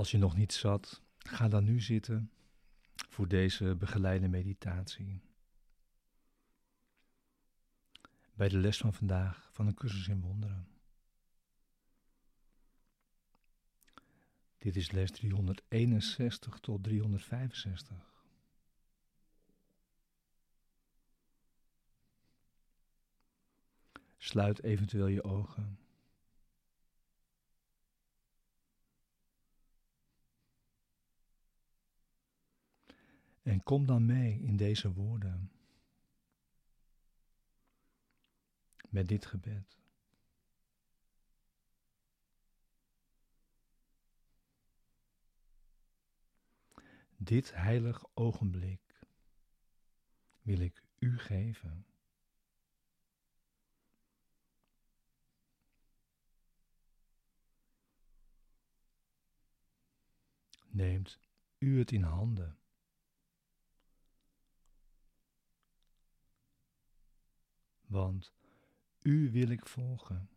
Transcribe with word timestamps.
Als 0.00 0.10
je 0.10 0.18
nog 0.18 0.36
niet 0.36 0.52
zat, 0.52 1.02
ga 1.18 1.48
dan 1.48 1.64
nu 1.64 1.80
zitten 1.80 2.30
voor 2.94 3.28
deze 3.28 3.74
begeleide 3.76 4.28
meditatie. 4.28 5.22
Bij 8.34 8.48
de 8.48 8.58
les 8.58 8.78
van 8.78 8.94
vandaag 8.94 9.50
van 9.52 9.66
een 9.66 9.74
cursus 9.74 10.08
in 10.08 10.20
wonderen. 10.20 10.68
Dit 14.58 14.76
is 14.76 14.90
les 14.90 15.10
361 15.10 16.58
tot 16.58 16.82
365. 16.82 18.24
Sluit 24.16 24.62
eventueel 24.62 25.06
je 25.06 25.24
ogen. 25.24 25.78
En 33.42 33.62
kom 33.62 33.86
dan 33.86 34.06
mee 34.06 34.40
in 34.40 34.56
deze 34.56 34.92
woorden. 34.92 35.52
Met 38.88 39.08
dit 39.08 39.26
gebed. 39.26 39.78
Dit 47.16 47.54
heilig 47.54 48.04
ogenblik 48.14 49.06
wil 50.42 50.60
ik 50.60 50.82
u 50.98 51.18
geven. 51.18 51.86
Neemt 60.66 61.18
u 61.58 61.78
het 61.78 61.92
in 61.92 62.02
handen. 62.02 62.58
Want 67.90 68.32
u 69.02 69.30
wil 69.30 69.48
ik 69.48 69.66
volgen. 69.66 70.28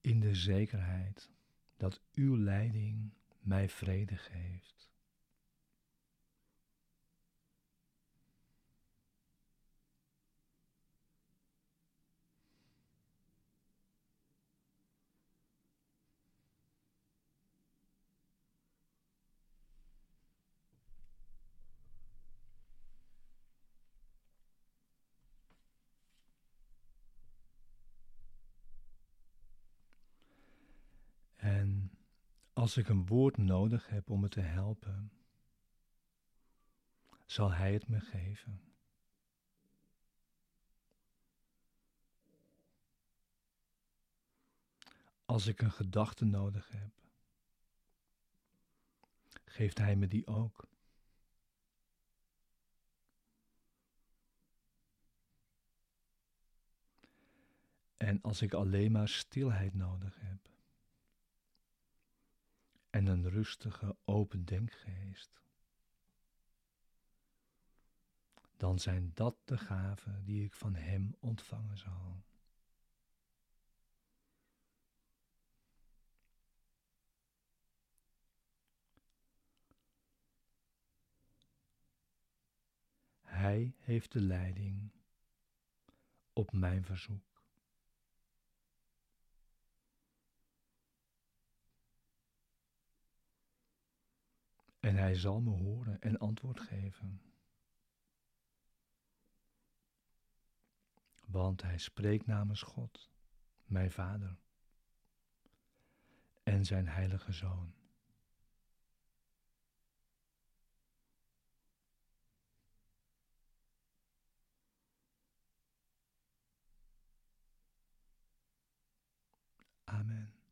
In 0.00 0.20
de 0.20 0.34
zekerheid 0.34 1.30
dat 1.76 2.00
uw 2.14 2.36
leiding 2.36 3.10
mij 3.40 3.68
vrede 3.68 4.16
geeft. 4.16 4.74
En 31.44 31.90
als 32.64 32.76
ik 32.76 32.88
een 32.88 33.06
woord 33.06 33.36
nodig 33.36 33.88
heb 33.88 34.10
om 34.10 34.20
me 34.20 34.28
te 34.28 34.40
helpen, 34.40 35.12
zal 37.26 37.52
Hij 37.52 37.72
het 37.72 37.88
me 37.88 38.00
geven. 38.00 38.60
Als 45.24 45.46
ik 45.46 45.62
een 45.62 45.72
gedachte 45.72 46.24
nodig 46.24 46.68
heb, 46.70 46.92
geeft 49.44 49.78
Hij 49.78 49.96
me 49.96 50.06
die 50.06 50.26
ook. 50.26 50.66
En 57.96 58.22
als 58.22 58.42
ik 58.42 58.54
alleen 58.54 58.92
maar 58.92 59.08
stilheid 59.08 59.74
nodig 59.74 60.20
heb, 60.20 60.53
en 63.06 63.10
een 63.10 63.30
rustige, 63.30 63.96
open 64.04 64.44
denkgeest, 64.44 65.42
dan 68.56 68.78
zijn 68.78 69.10
dat 69.14 69.36
de 69.44 69.58
gaven 69.58 70.24
die 70.24 70.44
ik 70.44 70.52
van 70.54 70.74
Hem 70.74 71.16
ontvangen 71.20 71.78
zal. 71.78 72.22
Hij 83.22 83.74
heeft 83.78 84.12
de 84.12 84.20
leiding 84.20 84.90
op 86.32 86.52
mijn 86.52 86.84
verzoek. 86.84 87.34
En 94.84 94.96
hij 95.14 95.22
zal 95.22 95.40
me 95.40 95.50
horen 95.50 96.00
en 96.00 96.18
antwoord 96.18 96.60
geven. 96.60 97.20
Want 101.26 101.62
hij 101.62 101.78
spreekt 101.78 102.26
namens 102.26 102.62
God, 102.62 103.10
mijn 103.64 103.90
Vader, 103.90 104.36
en 106.42 106.64
zijn 106.64 106.88
Heilige 106.88 107.32
Zoon. 107.32 107.74
Amen. 119.84 120.43